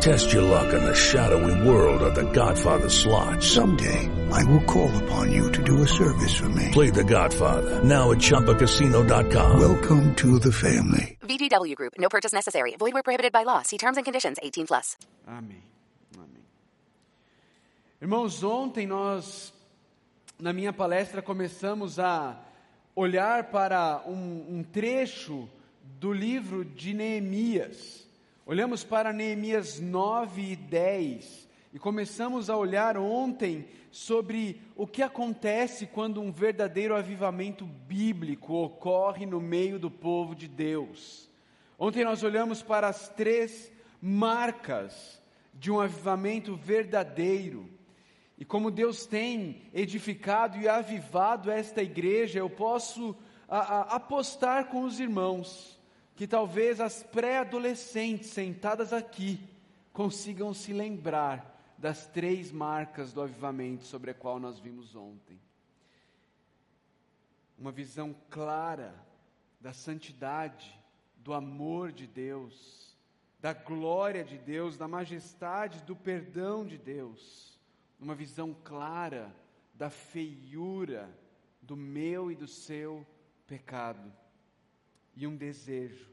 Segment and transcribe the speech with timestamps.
[0.00, 3.42] Test your luck in the shadowy world of The Godfather slot.
[3.42, 6.70] Someday, I will call upon you to do a service for me.
[6.72, 9.58] Play The Godfather now at ChumbaCasino.com.
[9.58, 11.18] Welcome to the family.
[11.22, 11.94] VGW Group.
[11.98, 12.76] No purchase necessary.
[12.78, 13.62] Void where prohibited by law.
[13.62, 14.38] See terms and conditions.
[14.42, 14.96] 18 plus.
[15.26, 15.62] Amém.
[16.16, 16.42] Amém.
[18.00, 19.52] Irmãos, ontem nós,
[20.38, 22.38] na minha palestra, começamos a
[22.94, 25.48] olhar para um, um trecho
[25.98, 28.05] do livro de Neemias.
[28.48, 35.84] Olhamos para Neemias 9 e 10 e começamos a olhar ontem sobre o que acontece
[35.84, 41.28] quando um verdadeiro avivamento bíblico ocorre no meio do povo de Deus.
[41.76, 45.20] Ontem nós olhamos para as três marcas
[45.52, 47.68] de um avivamento verdadeiro.
[48.38, 53.16] E como Deus tem edificado e avivado esta igreja, eu posso
[53.48, 55.75] a, a, apostar com os irmãos
[56.16, 59.38] que talvez as pré-adolescentes sentadas aqui
[59.92, 65.38] consigam se lembrar das três marcas do avivamento sobre a qual nós vimos ontem.
[67.58, 68.94] Uma visão clara
[69.60, 70.78] da santidade,
[71.18, 72.96] do amor de Deus,
[73.38, 77.60] da glória de Deus, da majestade, do perdão de Deus.
[78.00, 79.34] Uma visão clara
[79.74, 81.10] da feiura
[81.60, 83.06] do meu e do seu
[83.46, 84.12] pecado.
[85.16, 86.06] E um desejo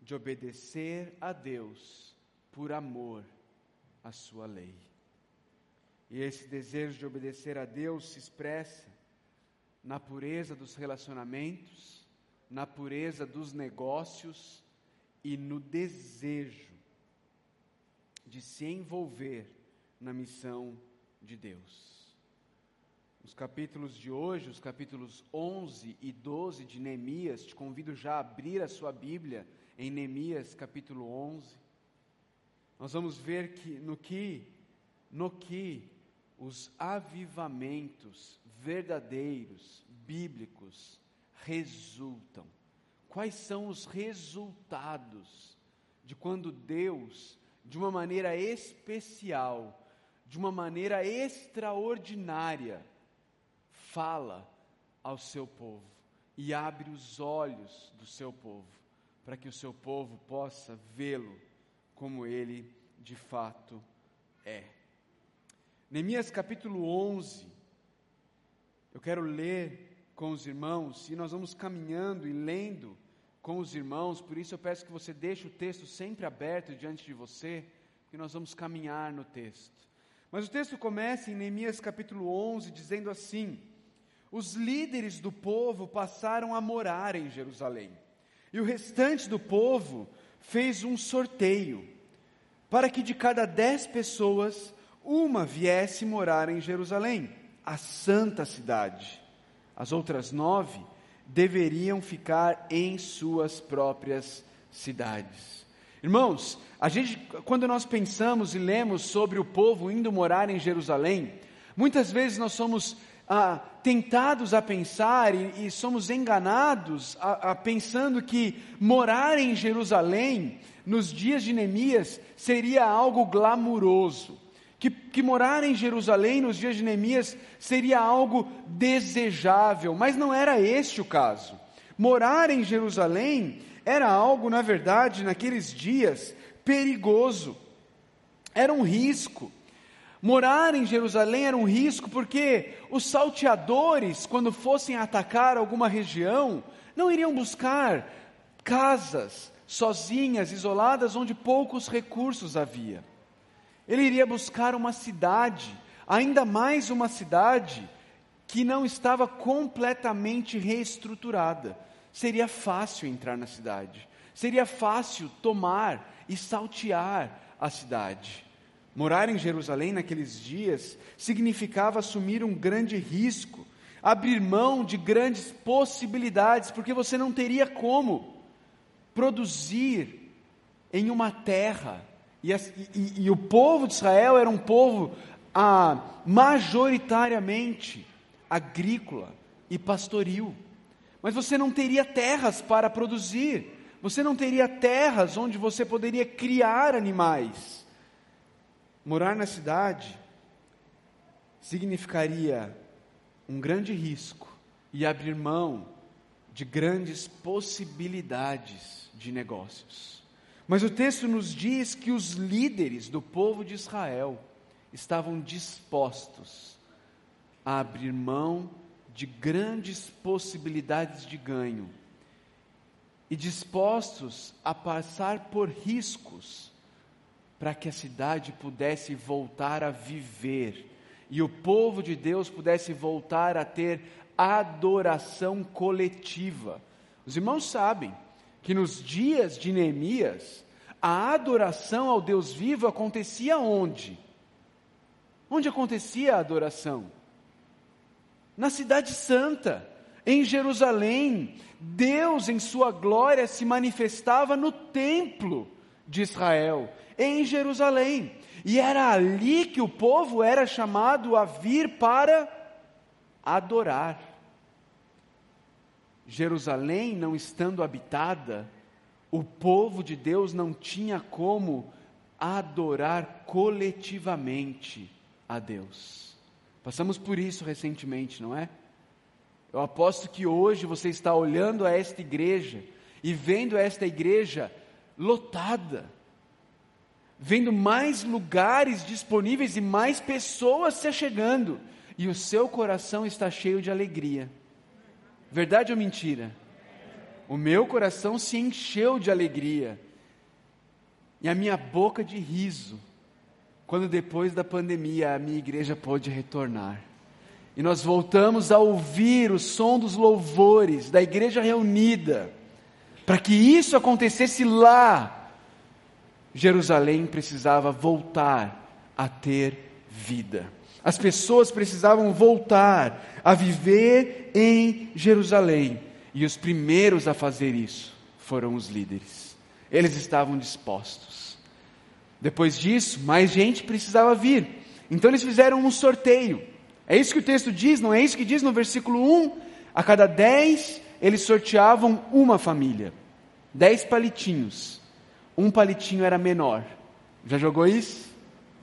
[0.00, 2.16] de obedecer a Deus
[2.50, 3.24] por amor
[4.02, 4.74] à sua lei.
[6.10, 8.88] E esse desejo de obedecer a Deus se expressa
[9.84, 12.06] na pureza dos relacionamentos,
[12.48, 14.64] na pureza dos negócios
[15.22, 16.74] e no desejo
[18.24, 19.50] de se envolver
[20.00, 20.80] na missão
[21.22, 21.95] de Deus.
[23.26, 28.20] Os capítulos de hoje, os capítulos 11 e 12 de Neemias, te convido já a
[28.20, 29.44] abrir a sua Bíblia
[29.76, 31.56] em Neemias capítulo 11.
[32.78, 34.46] Nós vamos ver que no que
[35.10, 35.90] no que
[36.38, 41.00] os avivamentos verdadeiros, bíblicos,
[41.42, 42.46] resultam.
[43.08, 45.58] Quais são os resultados
[46.04, 49.84] de quando Deus, de uma maneira especial,
[50.26, 52.86] de uma maneira extraordinária,
[53.96, 54.46] fala
[55.02, 55.90] ao seu povo
[56.36, 58.68] e abre os olhos do seu povo,
[59.24, 61.40] para que o seu povo possa vê-lo
[61.94, 63.82] como ele de fato
[64.44, 64.64] é.
[65.90, 67.46] Neemias capítulo 11,
[68.92, 72.98] eu quero ler com os irmãos, e nós vamos caminhando e lendo
[73.40, 77.02] com os irmãos, por isso eu peço que você deixe o texto sempre aberto diante
[77.02, 77.64] de você,
[78.02, 79.88] porque nós vamos caminhar no texto.
[80.30, 83.58] Mas o texto começa em Neemias capítulo 11, dizendo assim:
[84.30, 87.90] Os líderes do povo passaram a morar em Jerusalém,
[88.52, 90.08] e o restante do povo
[90.40, 91.86] fez um sorteio,
[92.68, 97.30] para que de cada dez pessoas, uma viesse morar em Jerusalém,
[97.64, 99.20] a santa cidade.
[99.76, 100.80] As outras nove
[101.26, 105.66] deveriam ficar em suas próprias cidades.
[106.02, 111.34] Irmãos, a gente, quando nós pensamos e lemos sobre o povo indo morar em Jerusalém,
[111.76, 112.96] muitas vezes nós somos
[113.28, 120.58] ah, tentados a pensar e, e somos enganados a, a, pensando que morar em Jerusalém
[120.84, 124.36] nos dias de Neemias seria algo glamuroso
[124.76, 130.60] que, que morar em Jerusalém nos dias de Neemias seria algo desejável, mas não era
[130.60, 131.54] este o caso.
[131.96, 136.34] Morar em Jerusalém era algo, na verdade, naqueles dias,
[136.64, 137.56] perigoso,
[138.52, 139.52] era um risco.
[140.20, 146.64] Morar em Jerusalém era um risco porque os salteadores, quando fossem atacar alguma região,
[146.94, 148.10] não iriam buscar
[148.64, 153.04] casas sozinhas, isoladas, onde poucos recursos havia.
[153.86, 155.76] Ele iria buscar uma cidade,
[156.06, 157.88] ainda mais uma cidade
[158.46, 161.76] que não estava completamente reestruturada.
[162.12, 167.30] Seria fácil entrar na cidade, seria fácil tomar e saltear
[167.60, 168.44] a cidade.
[168.96, 173.66] Morar em Jerusalém naqueles dias significava assumir um grande risco,
[174.02, 178.42] abrir mão de grandes possibilidades, porque você não teria como
[179.14, 180.32] produzir
[180.90, 182.02] em uma terra
[182.42, 185.16] e, e, e, o povo de Israel era um povo
[185.54, 188.06] ah, majoritariamente
[188.48, 189.34] agrícola
[189.68, 190.54] e pastoril.
[191.20, 193.66] Mas você não teria terras para produzir,
[194.00, 197.85] você não teria terras onde você poderia criar animais.
[199.06, 200.18] Morar na cidade
[201.60, 202.76] significaria
[203.48, 204.58] um grande risco
[204.92, 205.86] e abrir mão
[206.52, 210.24] de grandes possibilidades de negócios.
[210.66, 214.42] Mas o texto nos diz que os líderes do povo de Israel
[214.92, 216.76] estavam dispostos
[217.64, 218.68] a abrir mão
[219.14, 221.88] de grandes possibilidades de ganho
[223.30, 226.74] e dispostos a passar por riscos
[227.58, 230.96] para que a cidade pudesse voltar a viver
[231.30, 234.00] e o povo de Deus pudesse voltar a ter
[234.36, 236.80] adoração coletiva.
[237.24, 238.14] Os irmãos sabem
[238.62, 240.64] que nos dias de Neemias,
[241.00, 244.18] a adoração ao Deus vivo acontecia onde?
[245.50, 247.10] Onde acontecia a adoração?
[248.56, 249.88] Na Cidade Santa,
[250.24, 251.56] em Jerusalém.
[251.78, 255.68] Deus, em Sua glória, se manifestava no templo
[256.06, 258.32] de Israel, em Jerusalém.
[258.64, 262.48] E era ali que o povo era chamado a vir para
[263.42, 264.20] adorar.
[266.26, 268.68] Jerusalém não estando habitada,
[269.30, 271.92] o povo de Deus não tinha como
[272.38, 275.10] adorar coletivamente
[275.48, 276.36] a Deus.
[276.82, 278.68] Passamos por isso recentemente, não é?
[279.72, 282.82] Eu aposto que hoje você está olhando a esta igreja
[283.22, 284.72] e vendo esta igreja
[285.16, 286.10] lotada,
[287.38, 291.80] vendo mais lugares disponíveis e mais pessoas se chegando,
[292.18, 294.50] e o seu coração está cheio de alegria.
[295.50, 296.54] Verdade ou mentira?
[297.48, 300.00] O meu coração se encheu de alegria
[301.40, 302.98] e a minha boca de riso,
[303.86, 307.00] quando depois da pandemia a minha igreja pôde retornar.
[307.76, 312.50] E nós voltamos a ouvir o som dos louvores da igreja reunida.
[313.26, 315.50] Para que isso acontecesse lá,
[316.54, 320.72] Jerusalém precisava voltar a ter vida.
[321.02, 326.00] As pessoas precisavam voltar a viver em Jerusalém.
[326.32, 329.56] E os primeiros a fazer isso foram os líderes.
[329.90, 331.56] Eles estavam dispostos.
[332.40, 334.68] Depois disso, mais gente precisava vir.
[335.10, 336.62] Então eles fizeram um sorteio.
[337.06, 339.52] É isso que o texto diz, não é isso que diz no versículo 1?
[339.94, 343.12] A cada dez, eles sorteavam uma família.
[343.72, 345.00] Dez palitinhos.
[345.56, 346.84] Um palitinho era menor.
[347.46, 348.28] Já jogou isso?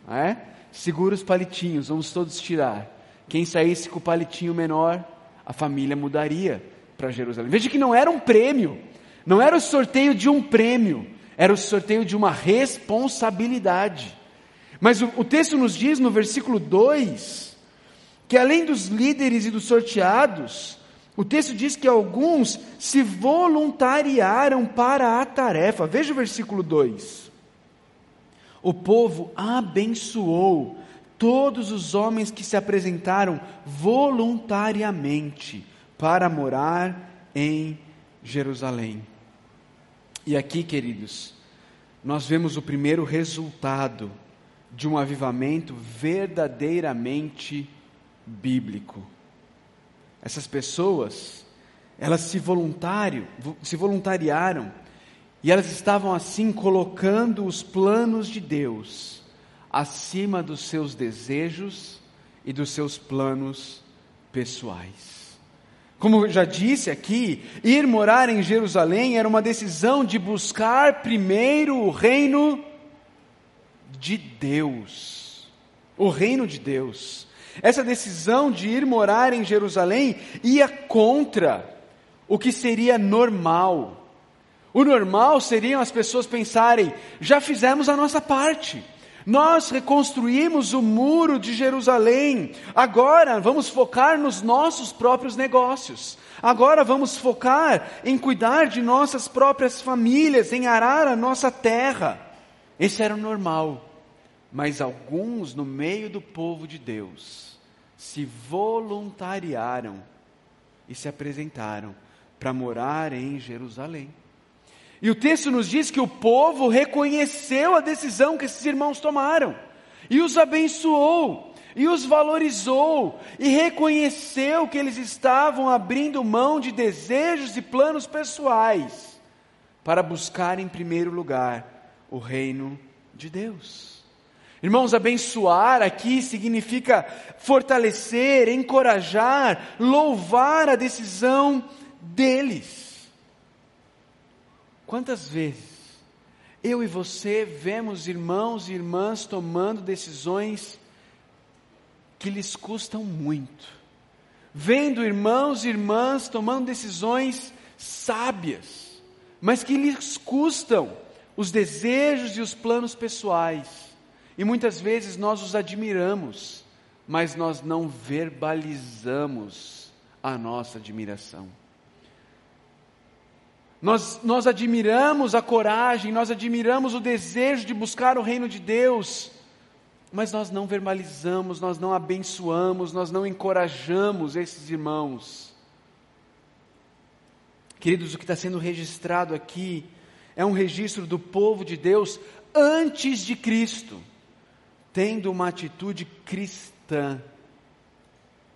[0.09, 0.35] É?
[0.71, 2.89] Segura os palitinhos, vamos todos tirar.
[3.29, 5.03] Quem saísse com o palitinho menor,
[5.45, 6.63] a família mudaria
[6.97, 7.49] para Jerusalém.
[7.49, 8.79] Veja que não era um prêmio,
[9.25, 11.07] não era o sorteio de um prêmio,
[11.37, 14.17] era o sorteio de uma responsabilidade.
[14.79, 17.53] Mas o, o texto nos diz no versículo 2
[18.27, 20.79] que além dos líderes e dos sorteados,
[21.15, 25.85] o texto diz que alguns se voluntariaram para a tarefa.
[25.85, 27.31] Veja o versículo 2.
[28.63, 30.77] O povo abençoou
[31.17, 35.63] todos os homens que se apresentaram voluntariamente
[35.97, 37.77] para morar em
[38.23, 39.05] Jerusalém.
[40.25, 41.33] E aqui, queridos,
[42.03, 44.09] nós vemos o primeiro resultado
[44.71, 47.69] de um avivamento verdadeiramente
[48.25, 49.12] bíblico.
[50.23, 51.45] Essas pessoas,
[51.99, 53.27] elas se, voluntário,
[53.61, 54.71] se voluntariaram
[55.43, 59.21] e elas estavam assim colocando os planos de Deus
[59.69, 61.99] acima dos seus desejos
[62.45, 63.81] e dos seus planos
[64.31, 65.23] pessoais.
[65.99, 71.89] Como já disse aqui, ir morar em Jerusalém era uma decisão de buscar primeiro o
[71.89, 72.63] reino
[73.99, 75.47] de Deus.
[75.97, 77.25] O reino de Deus.
[77.61, 81.69] Essa decisão de ir morar em Jerusalém ia contra
[82.27, 84.07] o que seria normal.
[84.73, 88.83] O normal seriam as pessoas pensarem: já fizemos a nossa parte.
[89.25, 92.51] Nós reconstruímos o muro de Jerusalém.
[92.75, 96.17] Agora vamos focar nos nossos próprios negócios.
[96.41, 102.19] Agora vamos focar em cuidar de nossas próprias famílias, em arar a nossa terra.
[102.77, 103.92] Esse era o normal
[104.53, 107.57] mas alguns no meio do povo de Deus
[107.97, 110.03] se voluntariaram
[110.87, 111.95] e se apresentaram
[112.39, 114.13] para morar em Jerusalém.
[115.01, 119.57] E o texto nos diz que o povo reconheceu a decisão que esses irmãos tomaram,
[120.07, 127.57] e os abençoou, e os valorizou, e reconheceu que eles estavam abrindo mão de desejos
[127.57, 129.19] e planos pessoais
[129.83, 132.79] para buscar em primeiro lugar o reino
[133.15, 133.92] de Deus.
[134.63, 137.05] Irmãos, abençoar aqui significa
[137.37, 141.61] fortalecer, encorajar, louvar a decisão
[142.01, 143.09] deles.
[144.87, 145.73] Quantas vezes
[146.63, 150.79] eu e você vemos irmãos e irmãs tomando decisões
[152.17, 153.67] que lhes custam muito,
[154.53, 159.01] vendo irmãos e irmãs tomando decisões sábias,
[159.41, 160.95] mas que lhes custam
[161.35, 163.82] os desejos e os planos pessoais,
[164.37, 166.63] e muitas vezes nós os admiramos,
[167.07, 171.47] mas nós não verbalizamos a nossa admiração.
[173.81, 179.29] Nós, nós admiramos a coragem, nós admiramos o desejo de buscar o reino de Deus,
[180.09, 185.53] mas nós não verbalizamos, nós não abençoamos, nós não encorajamos esses irmãos.
[187.77, 189.83] Queridos, o que está sendo registrado aqui
[190.37, 192.17] é um registro do povo de Deus
[192.55, 193.99] antes de Cristo,
[194.93, 197.19] tendo uma atitude cristã.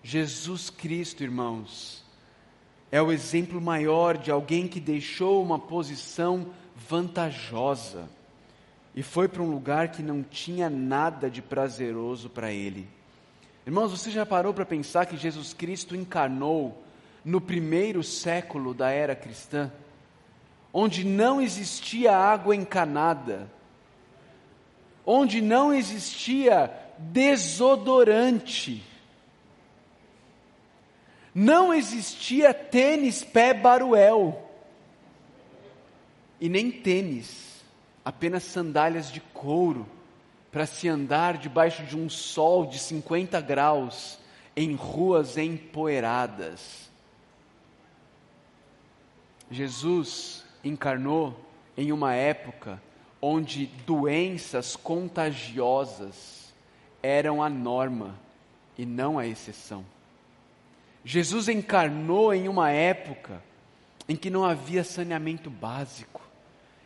[0.03, 2.06] Jesus Cristo, irmãos,
[2.91, 8.08] é o exemplo maior de alguém que deixou uma posição vantajosa
[8.96, 12.88] e foi para um lugar que não tinha nada de prazeroso para ele.
[13.65, 16.84] Irmãos, você já parou para pensar que Jesus Cristo encarnou
[17.25, 19.72] no primeiro século da era cristã,
[20.72, 23.51] onde não existia água encanada,
[25.09, 28.83] onde não existia desodorante,
[31.33, 34.43] não existia tênis pé baruel.
[36.41, 37.63] E nem tênis,
[38.03, 39.87] apenas sandálias de couro
[40.51, 44.19] para se andar debaixo de um sol de 50 graus
[44.55, 46.89] em ruas empoeiradas.
[49.49, 51.39] Jesus encarnou
[51.77, 52.81] em uma época
[53.27, 56.53] onde doenças contagiosas
[57.03, 58.17] eram a norma
[58.77, 59.86] e não a exceção.
[61.03, 63.43] Jesus encarnou em uma época
[64.07, 66.22] em que não havia saneamento básico,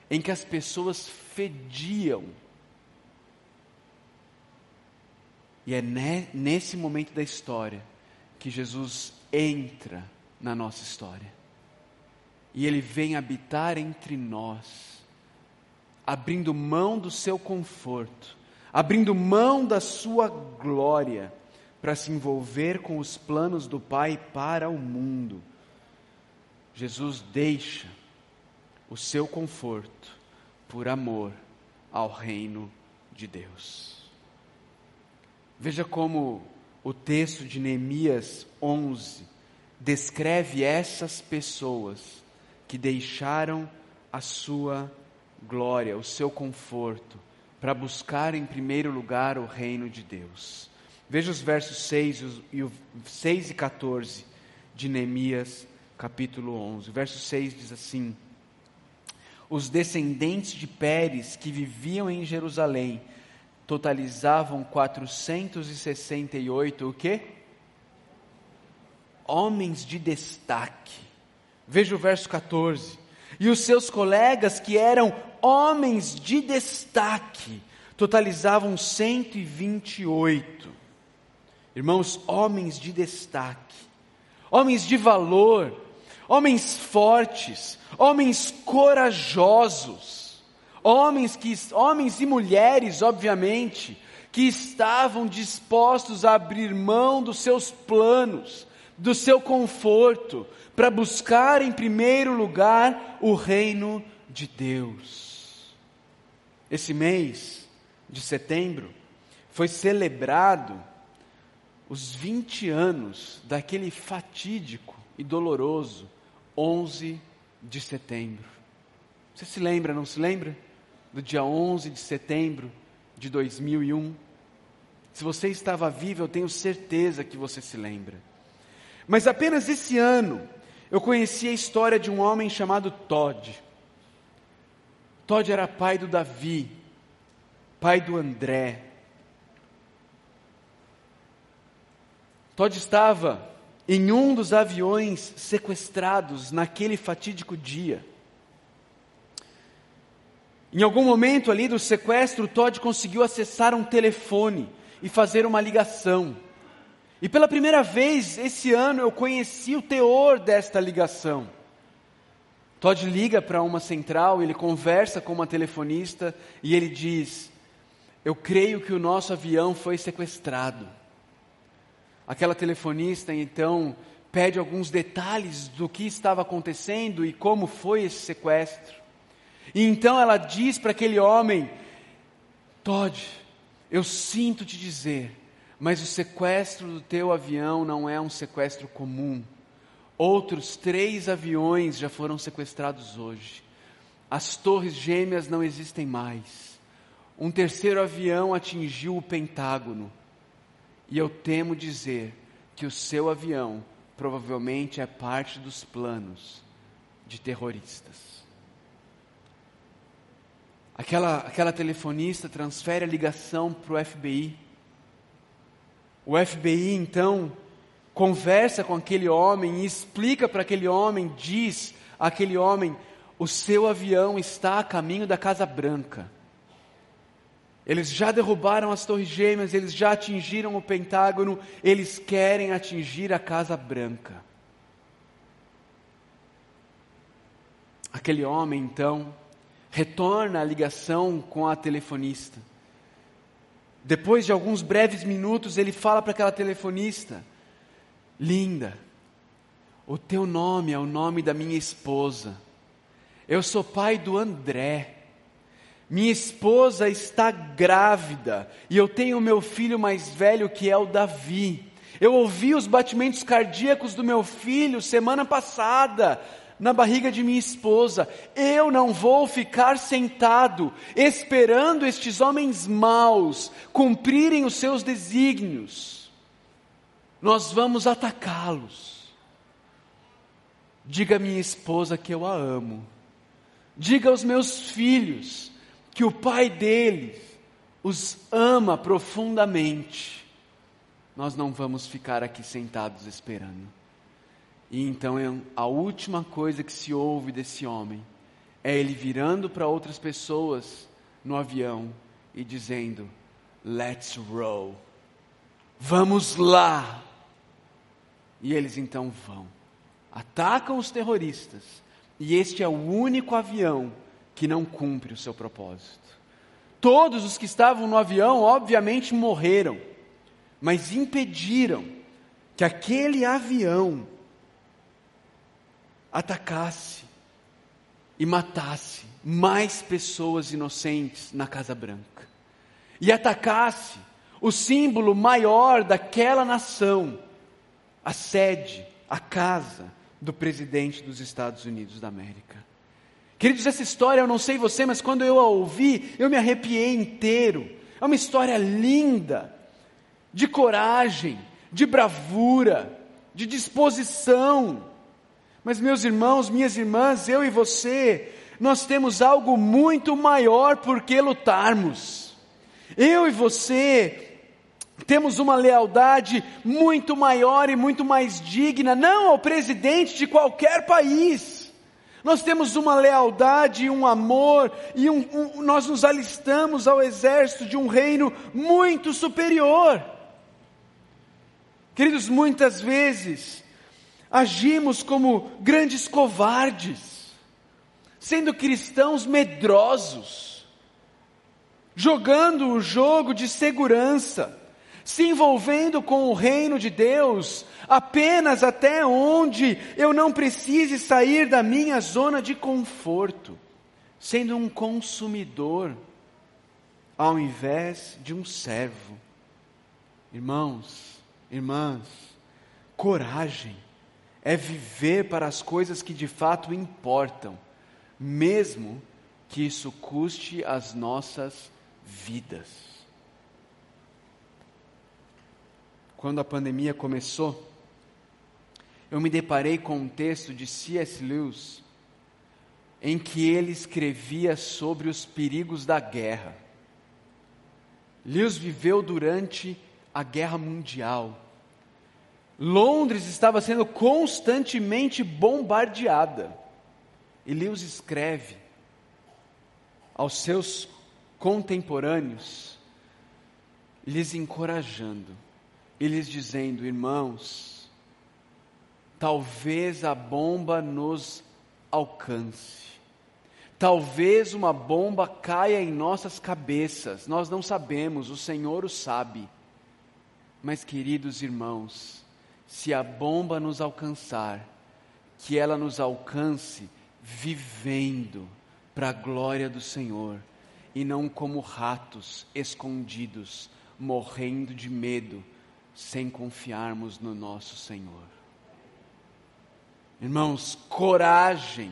[0.09, 2.23] em que as pessoas fediam.
[5.65, 7.83] E é nesse momento da história
[8.39, 10.03] que Jesus entra
[10.39, 11.31] na nossa história.
[12.53, 15.00] E ele vem habitar entre nós,
[16.05, 18.37] abrindo mão do seu conforto,
[18.71, 21.33] abrindo mão da sua glória
[21.81, 25.41] para se envolver com os planos do Pai para o mundo.
[26.73, 27.87] Jesus deixa
[28.89, 30.17] o seu conforto
[30.67, 31.31] por amor
[31.91, 32.71] ao reino
[33.13, 34.09] de Deus.
[35.59, 36.41] Veja como
[36.83, 39.23] o texto de Neemias 11
[39.79, 42.23] descreve essas pessoas
[42.67, 43.69] que deixaram
[44.11, 44.91] a sua
[45.47, 47.17] glória, o seu conforto,
[47.59, 50.69] para buscar em primeiro lugar o reino de Deus.
[51.09, 52.65] Veja os versos 6 e,
[53.05, 54.25] 6 e 14
[54.73, 55.67] de Neemias,
[55.97, 56.89] capítulo 11.
[56.89, 58.15] O verso 6 diz assim:
[59.49, 62.99] Os descendentes de Pérez que viviam em Jerusalém
[63.67, 67.21] totalizavam 468 o quê?
[69.25, 70.99] Homens de destaque.
[71.67, 72.99] Veja o verso 14.
[73.39, 77.61] E os seus colegas que eram homens de destaque
[77.97, 80.69] totalizavam 128.
[81.75, 83.75] Irmãos, homens de destaque,
[84.49, 85.73] homens de valor,
[86.27, 90.43] homens fortes, homens corajosos,
[90.83, 93.97] homens que homens e mulheres, obviamente,
[94.31, 98.65] que estavam dispostos a abrir mão dos seus planos,
[98.97, 105.30] do seu conforto, para buscar em primeiro lugar o reino de Deus.
[106.71, 107.67] Esse mês
[108.09, 108.89] de setembro
[109.51, 110.81] foi celebrado
[111.89, 116.09] os 20 anos daquele fatídico e doloroso
[116.57, 117.19] 11
[117.61, 118.45] de setembro.
[119.35, 120.57] Você se lembra, não se lembra?
[121.11, 122.71] Do dia 11 de setembro
[123.17, 124.15] de 2001.
[125.11, 128.15] Se você estava vivo, eu tenho certeza que você se lembra.
[129.05, 130.41] Mas apenas esse ano,
[130.89, 133.61] eu conheci a história de um homem chamado Todd.
[135.31, 136.69] Todd era pai do Davi,
[137.79, 138.81] pai do André,
[142.53, 143.49] Todd estava
[143.87, 148.05] em um dos aviões sequestrados naquele fatídico dia.
[150.73, 154.67] Em algum momento ali do sequestro, Todd conseguiu acessar um telefone
[155.01, 156.35] e fazer uma ligação.
[157.21, 161.60] E pela primeira vez esse ano eu conheci o teor desta ligação.
[162.81, 166.33] Todd liga para uma central, ele conversa com uma telefonista
[166.63, 167.51] e ele diz:
[168.25, 170.87] Eu creio que o nosso avião foi sequestrado.
[172.27, 173.95] Aquela telefonista então
[174.31, 178.95] pede alguns detalhes do que estava acontecendo e como foi esse sequestro.
[179.75, 181.69] E então ela diz para aquele homem:
[182.83, 183.23] Todd,
[183.91, 185.31] eu sinto te dizer,
[185.79, 189.43] mas o sequestro do teu avião não é um sequestro comum.
[190.23, 193.63] Outros três aviões já foram sequestrados hoje.
[194.29, 196.79] As torres gêmeas não existem mais.
[197.39, 200.13] Um terceiro avião atingiu o Pentágono.
[201.09, 202.35] E eu temo dizer
[202.75, 203.83] que o seu avião
[204.15, 206.61] provavelmente é parte dos planos
[207.25, 208.43] de terroristas.
[210.93, 214.55] Aquela, aquela telefonista transfere a ligação para o FBI.
[216.23, 217.51] O FBI então
[218.13, 222.95] conversa com aquele homem e explica para aquele homem, diz àquele homem:
[223.39, 226.29] o seu avião está a caminho da Casa Branca.
[227.85, 233.39] Eles já derrubaram as Torres Gêmeas, eles já atingiram o Pentágono, eles querem atingir a
[233.39, 234.43] Casa Branca.
[238.13, 239.33] Aquele homem então
[239.89, 242.59] retorna a ligação com a telefonista.
[244.03, 247.43] Depois de alguns breves minutos, ele fala para aquela telefonista:
[248.41, 248.97] Linda,
[250.07, 252.57] o teu nome é o nome da minha esposa.
[253.47, 255.17] Eu sou pai do André.
[256.09, 261.85] Minha esposa está grávida e eu tenho meu filho mais velho que é o Davi.
[262.19, 266.41] Eu ouvi os batimentos cardíacos do meu filho semana passada
[266.79, 268.27] na barriga de minha esposa.
[268.55, 276.20] Eu não vou ficar sentado esperando estes homens maus cumprirem os seus desígnios.
[277.41, 279.21] Nós vamos atacá-los.
[281.05, 283.05] Diga à minha esposa que eu a amo.
[283.97, 285.71] Diga aos meus filhos
[286.11, 287.41] que o pai deles
[288.03, 290.45] os ama profundamente.
[291.35, 293.87] Nós não vamos ficar aqui sentados esperando.
[294.89, 295.37] E então
[295.75, 298.23] a última coisa que se ouve desse homem
[298.83, 301.07] é ele virando para outras pessoas
[301.43, 302.13] no avião
[302.53, 303.29] e dizendo:
[303.83, 304.95] Let's roll.
[305.99, 307.23] Vamos lá.
[308.61, 309.65] E eles então vão,
[310.31, 311.83] atacam os terroristas,
[312.39, 314.11] e este é o único avião
[314.53, 316.19] que não cumpre o seu propósito.
[316.99, 319.99] Todos os que estavam no avião, obviamente, morreram,
[320.79, 322.05] mas impediram
[322.77, 324.27] que aquele avião
[326.31, 327.23] atacasse
[328.39, 332.47] e matasse mais pessoas inocentes na Casa Branca,
[333.19, 334.19] e atacasse
[334.59, 337.37] o símbolo maior daquela nação,
[338.23, 342.77] a sede, a casa do presidente dos Estados Unidos da América.
[343.57, 347.13] Queridos, essa história, eu não sei você, mas quando eu a ouvi, eu me arrepiei
[347.13, 347.89] inteiro.
[348.19, 349.73] É uma história linda,
[350.53, 351.59] de coragem,
[351.91, 353.19] de bravura,
[353.53, 355.11] de disposição,
[355.83, 361.41] mas, meus irmãos, minhas irmãs, eu e você, nós temos algo muito maior por que
[361.41, 362.55] lutarmos.
[363.17, 364.50] Eu e você
[365.25, 371.91] temos uma lealdade muito maior e muito mais digna, não ao presidente de qualquer país.
[372.43, 377.95] Nós temos uma lealdade, um amor, e um, um, nós nos alistamos ao exército de
[377.95, 380.23] um reino muito superior.
[382.15, 383.83] Queridos, muitas vezes
[384.49, 387.51] agimos como grandes covardes,
[388.39, 390.85] sendo cristãos medrosos,
[392.15, 394.80] jogando o jogo de segurança,
[395.23, 401.81] se envolvendo com o reino de Deus apenas até onde eu não precise sair da
[401.83, 403.77] minha zona de conforto,
[404.39, 406.15] sendo um consumidor
[407.37, 409.37] ao invés de um servo.
[410.53, 412.21] Irmãos, irmãs,
[413.15, 413.95] coragem
[414.63, 417.77] é viver para as coisas que de fato importam,
[418.39, 419.21] mesmo
[419.69, 421.89] que isso custe as nossas
[422.25, 423.10] vidas.
[426.41, 427.89] Quando a pandemia começou,
[429.29, 431.41] eu me deparei com um texto de C.S.
[431.41, 432.03] Lewis,
[433.21, 436.75] em que ele escrevia sobre os perigos da guerra.
[438.45, 439.97] Lewis viveu durante
[440.33, 441.61] a Guerra Mundial
[442.83, 446.75] Londres estava sendo constantemente bombardeada.
[447.63, 448.75] E Lewis escreve
[450.33, 451.07] aos seus
[451.59, 452.97] contemporâneos,
[454.25, 455.55] lhes encorajando,
[456.21, 458.07] e lhes dizendo: irmãos,
[459.39, 461.63] talvez a bomba nos
[462.11, 463.07] alcance,
[463.97, 469.67] talvez uma bomba caia em nossas cabeças, nós não sabemos, o Senhor o sabe.
[470.83, 472.45] Mas, queridos irmãos,
[472.85, 474.87] se a bomba nos alcançar,
[475.57, 477.09] que ela nos alcance
[477.41, 478.67] vivendo
[479.15, 480.59] para a glória do Senhor
[481.15, 485.63] e não como ratos escondidos, morrendo de medo,
[486.13, 488.43] sem confiarmos no nosso Senhor.
[490.41, 492.11] Irmãos, coragem.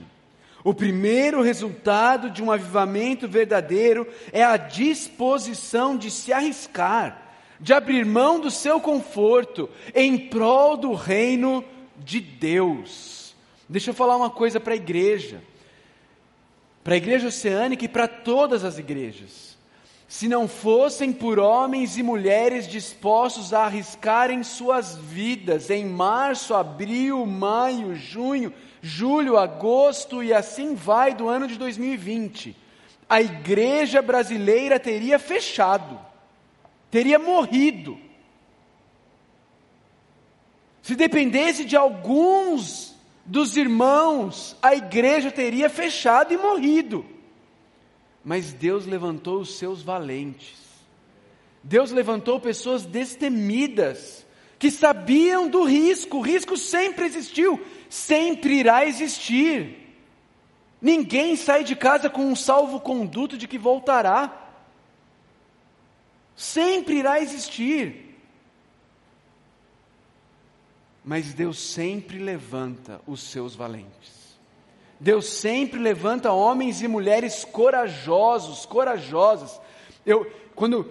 [0.64, 7.22] O primeiro resultado de um avivamento verdadeiro é a disposição de se arriscar,
[7.60, 11.64] de abrir mão do seu conforto em prol do reino
[11.98, 13.36] de Deus.
[13.68, 15.42] Deixa eu falar uma coisa para a igreja,
[16.84, 19.58] para a igreja oceânica e para todas as igrejas.
[20.10, 27.28] Se não fossem por homens e mulheres dispostos a arriscarem suas vidas em março, abril,
[27.28, 32.58] maio, junho, julho, agosto e assim vai do ano de 2020,
[33.08, 36.00] a igreja brasileira teria fechado,
[36.90, 37.96] teria morrido.
[40.82, 47.19] Se dependesse de alguns dos irmãos, a igreja teria fechado e morrido.
[48.24, 50.60] Mas Deus levantou os seus valentes.
[51.64, 54.26] Deus levantou pessoas destemidas,
[54.58, 56.18] que sabiam do risco.
[56.18, 59.78] O risco sempre existiu, sempre irá existir.
[60.82, 64.48] Ninguém sai de casa com um salvo-conduto de que voltará.
[66.36, 68.18] Sempre irá existir.
[71.04, 74.19] Mas Deus sempre levanta os seus valentes.
[75.00, 79.60] Deus sempre levanta homens e mulheres corajosos, corajosas.
[80.06, 80.90] Eu, quando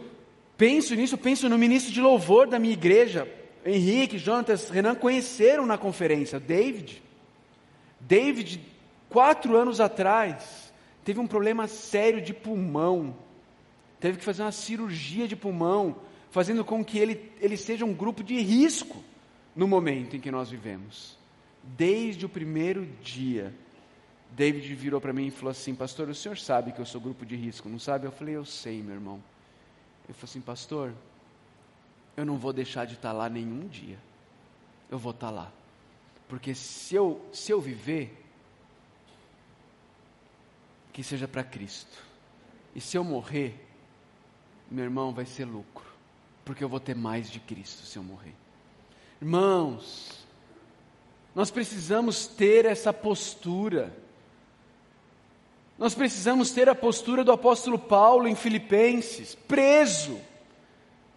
[0.57, 3.29] penso nisso, penso no ministro de louvor da minha igreja.
[3.67, 6.41] Henrique, Jonatas, Renan conheceram na conferência.
[6.41, 7.03] David.
[8.01, 8.61] David,
[9.11, 10.73] quatro anos atrás,
[11.05, 13.15] teve um problema sério de pulmão.
[14.01, 15.97] Teve que fazer uma cirurgia de pulmão,
[16.31, 19.03] fazendo com que ele, ele seja um grupo de risco
[19.55, 21.19] no momento em que nós vivemos.
[21.63, 23.53] Desde o primeiro dia,
[24.39, 27.27] David virou para mim e falou assim: Pastor, o senhor sabe que eu sou grupo
[27.27, 28.07] de risco, não sabe?
[28.07, 29.21] Eu falei: Eu sei, meu irmão.
[30.05, 30.95] Ele falou assim: Pastor,
[32.17, 33.99] eu não vou deixar de estar lá nenhum dia.
[34.89, 35.51] Eu vou estar lá.
[36.29, 38.17] Porque se eu, se eu viver,
[40.93, 41.99] que seja para Cristo.
[42.77, 43.67] E se eu morrer,
[44.71, 45.87] meu irmão, vai ser lucro.
[46.45, 48.35] Porque eu vou ter mais de Cristo se eu morrer.
[49.21, 50.25] Irmãos,
[51.35, 54.07] nós precisamos ter essa postura.
[55.79, 60.19] Nós precisamos ter a postura do apóstolo Paulo em Filipenses, preso,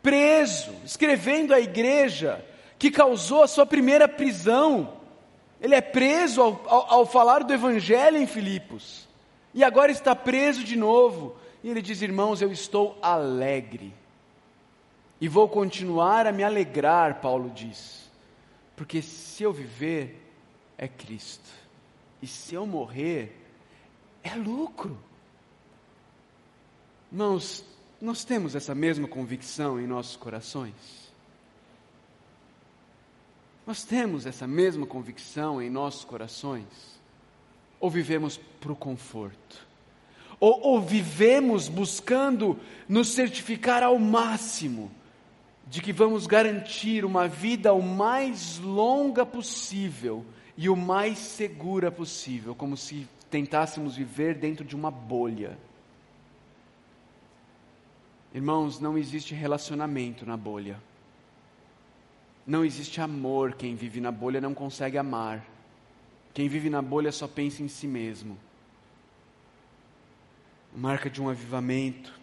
[0.03, 2.45] preso, escrevendo à igreja
[2.77, 4.93] que causou a sua primeira prisão.
[5.59, 9.07] Ele é preso ao, ao, ao falar do evangelho em Filipos,
[9.53, 11.35] e agora está preso de novo.
[11.63, 13.91] E ele diz: Irmãos, eu estou alegre
[15.19, 18.09] e vou continuar a me alegrar, Paulo diz,
[18.75, 20.19] porque se eu viver
[20.75, 21.47] é Cristo,
[22.19, 23.40] e se eu morrer
[24.23, 24.97] é lucro.
[27.11, 27.65] Irmãos,
[28.01, 31.11] nós temos essa mesma convicção em nossos corações?
[33.65, 36.65] Nós temos essa mesma convicção em nossos corações?
[37.79, 39.67] Ou vivemos para o conforto?
[40.39, 44.91] Ou, ou vivemos buscando nos certificar ao máximo
[45.67, 50.25] de que vamos garantir uma vida o mais longa possível
[50.57, 55.57] e o mais segura possível, como se tentássemos viver dentro de uma bolha.
[58.33, 60.79] Irmãos, não existe relacionamento na bolha.
[62.45, 63.53] Não existe amor.
[63.53, 65.45] Quem vive na bolha não consegue amar.
[66.33, 68.37] Quem vive na bolha só pensa em si mesmo.
[70.75, 72.19] Marca de um avivamento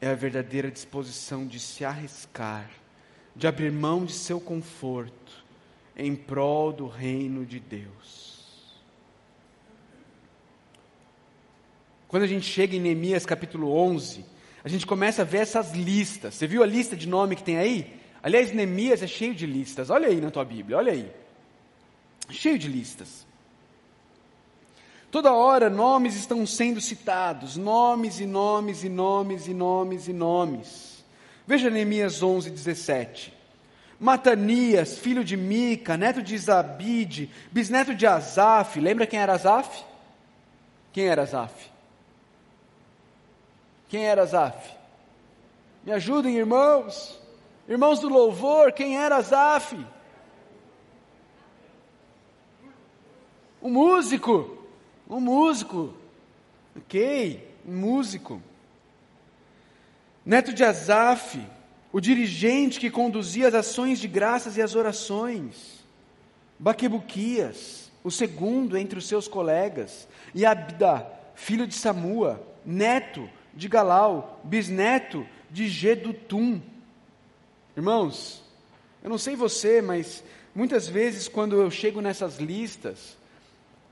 [0.00, 2.70] é a verdadeira disposição de se arriscar,
[3.34, 5.44] de abrir mão de seu conforto
[5.96, 8.29] em prol do reino de Deus.
[12.10, 14.24] Quando a gente chega em Neemias capítulo 11,
[14.64, 16.34] a gente começa a ver essas listas.
[16.34, 18.00] Você viu a lista de nome que tem aí?
[18.20, 19.90] Aliás, Neemias é cheio de listas.
[19.90, 21.08] Olha aí na tua Bíblia, olha aí.
[22.28, 23.24] Cheio de listas.
[25.08, 31.04] Toda hora nomes estão sendo citados, nomes e nomes e nomes e nomes e nomes.
[31.46, 33.32] Veja Neemias 11, 17.
[34.00, 38.80] Matanias, filho de Mica, neto de Zabide, bisneto de Asaf.
[38.80, 39.84] Lembra quem era Asaf?
[40.92, 41.70] Quem era Asaf?
[43.90, 44.74] Quem era Asaf?
[45.84, 47.20] Me ajudem, irmãos.
[47.68, 49.76] Irmãos do louvor, quem era Asaf?
[53.60, 54.56] O músico
[55.10, 55.92] um músico.
[56.76, 58.40] Ok, um músico.
[60.24, 61.44] Neto de Asaf,
[61.92, 65.80] o dirigente que conduzia as ações de graças e as orações.
[66.58, 70.06] Baquebuquias, o segundo entre os seus colegas.
[70.32, 76.60] E Abda, filho de Samua, neto de Galau, bisneto de Gedutum.
[77.76, 78.42] Irmãos,
[79.02, 80.22] eu não sei você, mas
[80.54, 83.18] muitas vezes quando eu chego nessas listas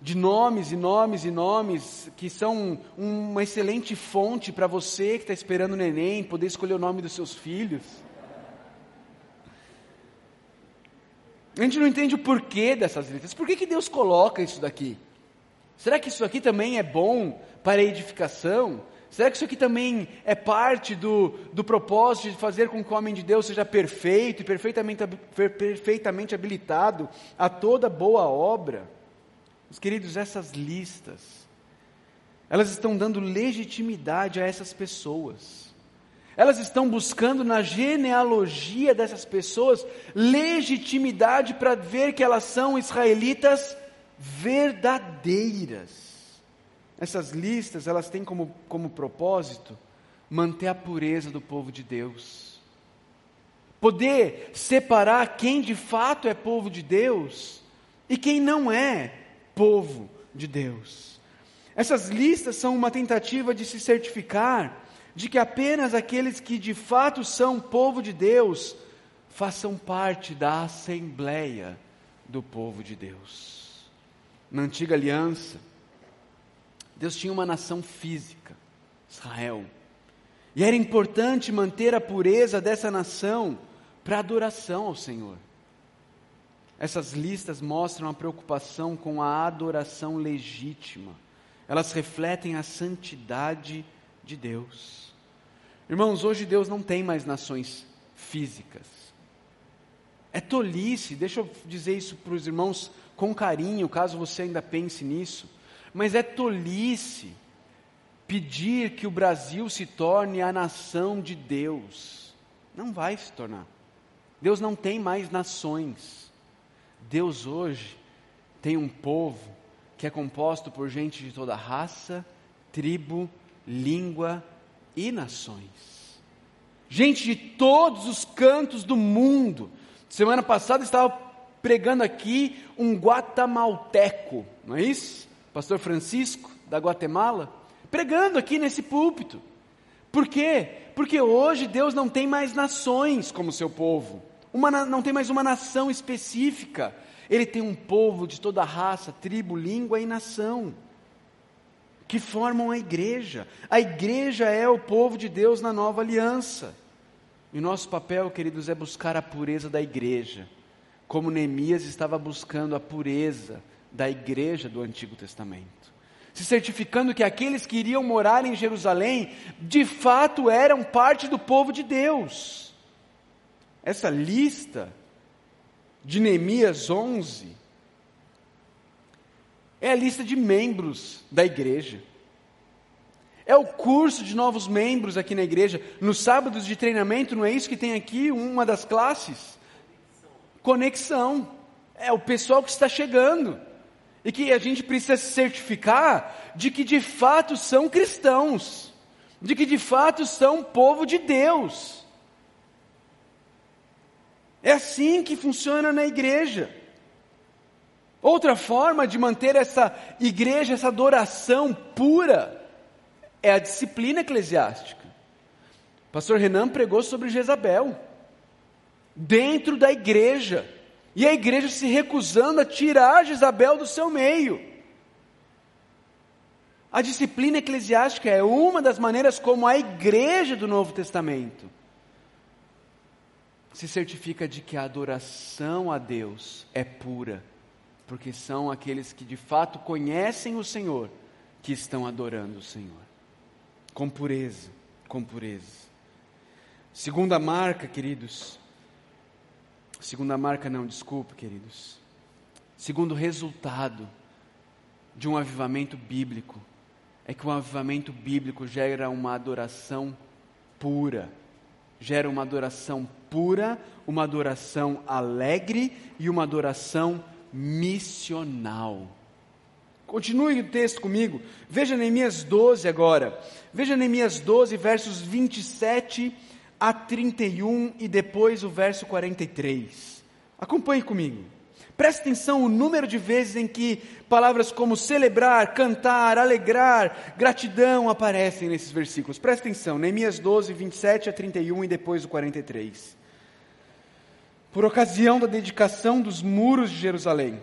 [0.00, 5.32] de nomes e nomes e nomes que são uma excelente fonte para você que está
[5.32, 7.82] esperando o neném poder escolher o nome dos seus filhos.
[11.58, 13.34] A gente não entende o porquê dessas listas.
[13.34, 14.96] Por que, que Deus coloca isso daqui?
[15.76, 18.80] Será que isso aqui também é bom para a edificação?
[19.10, 22.96] Será que isso aqui também é parte do, do propósito de fazer com que o
[22.96, 25.06] homem de Deus seja perfeito e perfeitamente,
[25.56, 28.88] perfeitamente habilitado a toda boa obra?
[29.70, 31.48] Meus queridos, essas listas,
[32.50, 35.74] elas estão dando legitimidade a essas pessoas.
[36.36, 43.76] Elas estão buscando na genealogia dessas pessoas legitimidade para ver que elas são israelitas
[44.18, 46.08] verdadeiras.
[47.00, 49.78] Essas listas, elas têm como, como propósito
[50.28, 52.60] manter a pureza do povo de Deus.
[53.80, 57.62] Poder separar quem de fato é povo de Deus
[58.08, 59.14] e quem não é
[59.54, 61.20] povo de Deus.
[61.76, 64.84] Essas listas são uma tentativa de se certificar
[65.14, 68.76] de que apenas aqueles que de fato são povo de Deus
[69.28, 71.78] façam parte da assembleia
[72.28, 73.88] do povo de Deus.
[74.50, 75.58] Na antiga aliança,
[76.98, 78.56] Deus tinha uma nação física,
[79.08, 79.64] Israel.
[80.54, 83.58] E era importante manter a pureza dessa nação
[84.02, 85.36] para adoração ao Senhor.
[86.78, 91.12] Essas listas mostram a preocupação com a adoração legítima.
[91.68, 93.84] Elas refletem a santidade
[94.24, 95.12] de Deus.
[95.88, 98.86] Irmãos, hoje Deus não tem mais nações físicas.
[100.32, 105.04] É tolice, deixa eu dizer isso para os irmãos com carinho, caso você ainda pense
[105.04, 105.48] nisso,
[105.98, 107.32] mas é tolice
[108.28, 112.32] pedir que o Brasil se torne a nação de Deus.
[112.72, 113.66] Não vai se tornar.
[114.40, 116.30] Deus não tem mais nações.
[117.10, 117.98] Deus hoje
[118.62, 119.50] tem um povo
[119.96, 122.24] que é composto por gente de toda raça,
[122.70, 123.28] tribo,
[123.66, 124.44] língua
[124.94, 126.20] e nações.
[126.88, 129.68] Gente de todos os cantos do mundo.
[130.08, 131.10] Semana passada estava
[131.60, 135.27] pregando aqui um guatemalteco, não é isso?
[135.58, 137.52] Pastor Francisco, da Guatemala,
[137.90, 139.42] pregando aqui nesse púlpito.
[140.12, 140.68] Por quê?
[140.94, 144.22] Porque hoje Deus não tem mais nações como seu povo.
[144.52, 146.94] Uma, não tem mais uma nação específica.
[147.28, 150.72] Ele tem um povo de toda raça, tribo, língua e nação
[152.06, 153.48] que formam a igreja.
[153.68, 156.72] A igreja é o povo de Deus na nova aliança.
[157.52, 160.48] E o nosso papel, queridos, é buscar a pureza da igreja,
[161.08, 163.60] como Neemias estava buscando a pureza
[163.90, 165.66] da igreja do Antigo Testamento.
[166.34, 171.72] Se certificando que aqueles que iriam morar em Jerusalém, de fato eram parte do povo
[171.72, 172.72] de Deus.
[173.82, 174.92] Essa lista
[176.04, 177.56] de Neemias 11
[179.80, 182.02] é a lista de membros da igreja.
[183.46, 185.80] É o curso de novos membros aqui na igreja.
[186.00, 189.58] Nos sábados de treinamento, não é isso que tem aqui, uma das classes?
[190.62, 191.48] Conexão.
[191.94, 193.58] É o pessoal que está chegando.
[194.24, 198.92] E que a gente precisa se certificar de que de fato são cristãos.
[199.40, 202.04] De que de fato são povo de Deus.
[204.62, 206.74] É assim que funciona na igreja.
[208.20, 212.66] Outra forma de manter essa igreja, essa adoração pura,
[213.42, 215.06] é a disciplina eclesiástica.
[216.08, 217.96] O pastor Renan pregou sobre Jezabel,
[219.14, 220.68] dentro da igreja,
[221.18, 224.64] e a igreja se recusando a tirar Jezabel do seu meio.
[226.92, 231.68] A disciplina eclesiástica é uma das maneiras como a igreja do Novo Testamento
[233.72, 237.42] se certifica de que a adoração a Deus é pura
[238.06, 241.10] porque são aqueles que de fato conhecem o Senhor
[241.62, 243.02] que estão adorando o Senhor.
[243.92, 244.70] Com pureza,
[245.08, 245.88] com pureza.
[246.92, 248.57] Segunda marca, queridos.
[250.00, 251.98] Segunda marca, não, desculpe, queridos.
[252.76, 254.08] Segundo resultado
[255.16, 256.60] de um avivamento bíblico
[257.26, 260.16] é que um avivamento bíblico gera uma adoração
[260.78, 261.28] pura.
[261.98, 269.08] Gera uma adoração pura, uma adoração alegre e uma adoração missional.
[270.06, 271.42] Continue o texto comigo.
[271.68, 273.38] Veja Neemias 12 agora.
[273.74, 276.34] Veja Neemias 12, versos 27
[276.80, 280.22] a 31 e depois o verso 43.
[280.58, 281.44] Acompanhe comigo.
[281.96, 283.96] Presta atenção o número de vezes em que
[284.28, 289.36] palavras como celebrar, cantar, alegrar, gratidão aparecem nesses versículos.
[289.36, 293.16] Presta atenção, Neemias 12, 27 a 31 e depois o 43.
[294.72, 297.60] Por ocasião da dedicação dos muros de Jerusalém,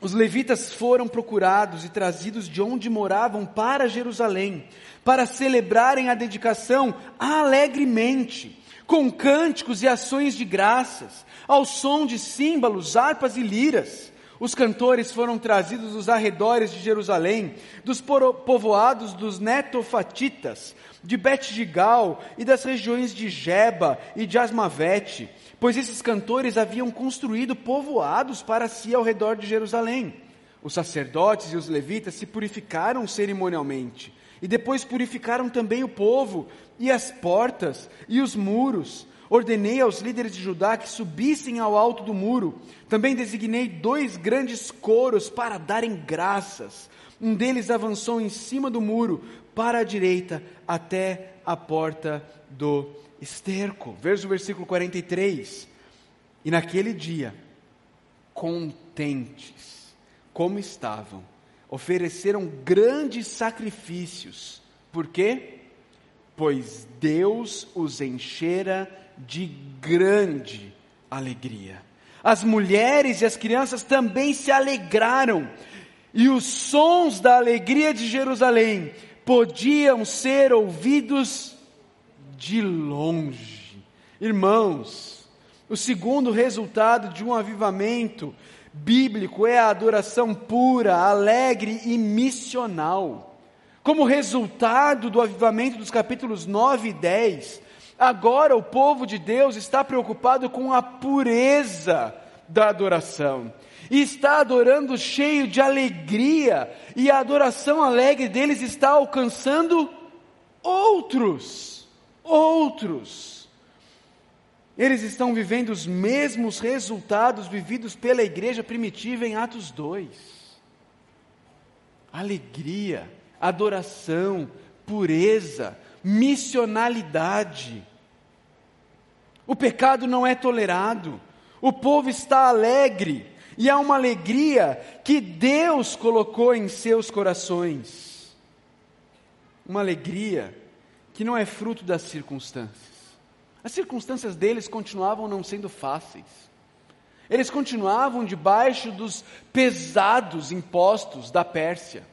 [0.00, 4.64] os levitas foram procurados e trazidos de onde moravam para Jerusalém,
[5.04, 12.96] para celebrarem a dedicação alegremente, com cânticos e ações de graças, ao som de símbolos,
[12.96, 14.12] harpas e liras.
[14.40, 22.44] Os cantores foram trazidos dos arredores de Jerusalém, dos povoados dos netofatitas, de Bet-Gigal e
[22.44, 25.28] das regiões de Geba e de Asmavete
[25.60, 30.14] pois esses cantores haviam construído povoados para si ao redor de Jerusalém.
[30.62, 36.48] Os sacerdotes e os levitas se purificaram cerimonialmente, e depois purificaram também o povo,
[36.78, 39.06] e as portas, e os muros.
[39.30, 42.58] Ordenei aos líderes de Judá que subissem ao alto do muro.
[42.88, 46.88] Também designei dois grandes coros para darem graças.
[47.20, 49.22] Um deles avançou em cima do muro,
[49.54, 52.88] para a direita, até a porta do
[53.20, 53.96] esterco.
[54.00, 55.68] Veja o versículo 43.
[56.44, 57.34] E naquele dia,
[58.32, 59.92] contentes
[60.32, 61.24] como estavam,
[61.68, 64.62] ofereceram grandes sacrifícios.
[64.92, 65.58] Por quê?
[66.36, 68.88] Pois Deus os enchera
[69.26, 69.46] de
[69.80, 70.72] grande
[71.10, 71.82] alegria.
[72.22, 75.48] As mulheres e as crianças também se alegraram,
[76.12, 78.92] e os sons da alegria de Jerusalém
[79.24, 81.54] podiam ser ouvidos
[82.36, 83.82] de longe.
[84.20, 85.28] Irmãos,
[85.68, 88.34] o segundo resultado de um avivamento
[88.72, 93.38] bíblico é a adoração pura, alegre e missional.
[93.82, 97.62] Como resultado do avivamento dos capítulos 9 e 10,
[97.98, 102.14] agora o povo de Deus está preocupado com a pureza
[102.48, 103.52] da adoração.
[103.90, 109.90] E está adorando cheio de alegria, e a adoração alegre deles está alcançando
[110.62, 111.78] outros
[112.28, 113.48] outros.
[114.76, 120.08] Eles estão vivendo os mesmos resultados vividos pela igreja primitiva em Atos 2.
[122.12, 124.48] Alegria, adoração,
[124.86, 127.84] pureza, missionalidade.
[129.48, 131.18] O pecado não é tolerado,
[131.58, 138.36] o povo está alegre, e há uma alegria que Deus colocou em seus corações.
[139.66, 140.54] Uma alegria
[141.14, 142.98] que não é fruto das circunstâncias.
[143.64, 146.26] As circunstâncias deles continuavam não sendo fáceis.
[147.30, 152.06] Eles continuavam debaixo dos pesados impostos da Pérsia.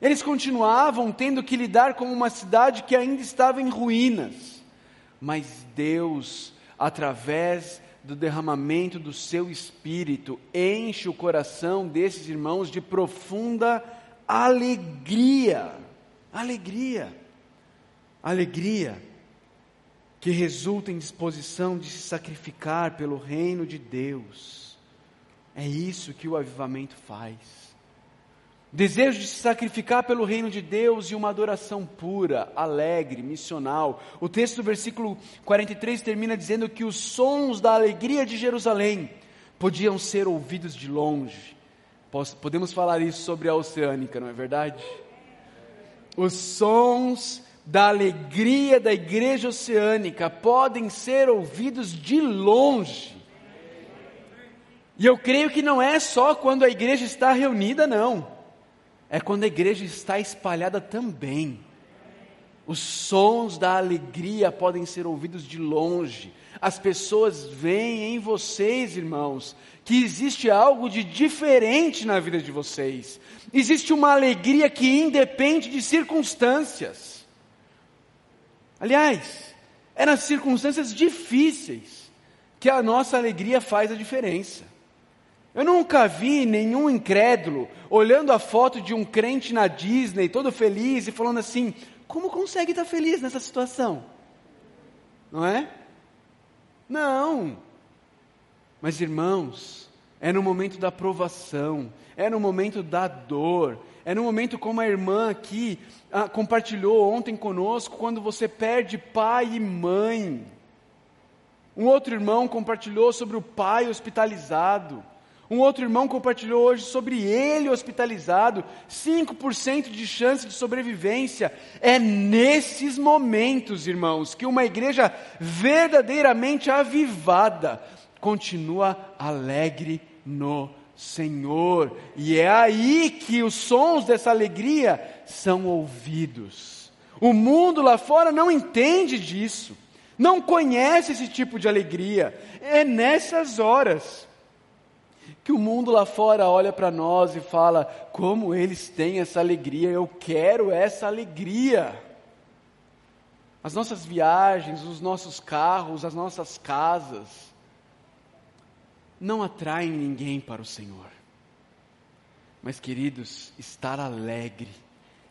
[0.00, 4.55] Eles continuavam tendo que lidar com uma cidade que ainda estava em ruínas.
[5.20, 13.82] Mas Deus, através do derramamento do seu espírito, enche o coração desses irmãos de profunda
[14.28, 15.72] alegria.
[16.32, 17.12] Alegria
[18.26, 19.00] alegria
[20.20, 24.76] que resulta em disposição de se sacrificar pelo reino de Deus.
[25.54, 27.36] É isso que o avivamento faz.
[28.76, 34.02] Desejo de se sacrificar pelo reino de Deus e uma adoração pura, alegre, missional.
[34.20, 39.08] O texto do versículo 43 termina dizendo que os sons da alegria de Jerusalém
[39.58, 41.56] podiam ser ouvidos de longe.
[42.42, 44.84] Podemos falar isso sobre a oceânica, não é verdade?
[46.14, 53.16] Os sons da alegria da igreja oceânica podem ser ouvidos de longe.
[54.98, 58.35] E eu creio que não é só quando a igreja está reunida, não.
[59.08, 61.60] É quando a igreja está espalhada também.
[62.66, 66.32] Os sons da alegria podem ser ouvidos de longe.
[66.60, 73.20] As pessoas veem em vocês, irmãos, que existe algo de diferente na vida de vocês.
[73.52, 77.24] Existe uma alegria que independe de circunstâncias.
[78.80, 79.54] Aliás,
[79.94, 82.10] é nas circunstâncias difíceis
[82.58, 84.64] que a nossa alegria faz a diferença.
[85.56, 91.08] Eu nunca vi nenhum incrédulo olhando a foto de um crente na Disney, todo feliz
[91.08, 91.72] e falando assim:
[92.06, 94.04] como consegue estar feliz nessa situação?
[95.32, 95.66] Não é?
[96.86, 97.56] Não.
[98.82, 99.88] Mas irmãos,
[100.20, 104.86] é no momento da provação, é no momento da dor, é no momento como a
[104.86, 105.78] irmã aqui
[106.12, 110.46] ah, compartilhou ontem conosco, quando você perde pai e mãe.
[111.74, 115.02] Um outro irmão compartilhou sobre o pai hospitalizado.
[115.48, 118.64] Um outro irmão compartilhou hoje sobre ele hospitalizado.
[118.90, 121.52] 5% de chance de sobrevivência.
[121.80, 127.80] É nesses momentos, irmãos, que uma igreja verdadeiramente avivada
[128.20, 131.96] continua alegre no Senhor.
[132.16, 136.90] E é aí que os sons dessa alegria são ouvidos.
[137.20, 139.76] O mundo lá fora não entende disso,
[140.18, 142.38] não conhece esse tipo de alegria.
[142.60, 144.25] É nessas horas
[145.46, 149.88] que o mundo lá fora olha para nós e fala: como eles têm essa alegria,
[149.88, 152.02] eu quero essa alegria.
[153.62, 157.54] As nossas viagens, os nossos carros, as nossas casas,
[159.20, 161.06] não atraem ninguém para o Senhor.
[162.60, 164.70] Mas, queridos, estar alegre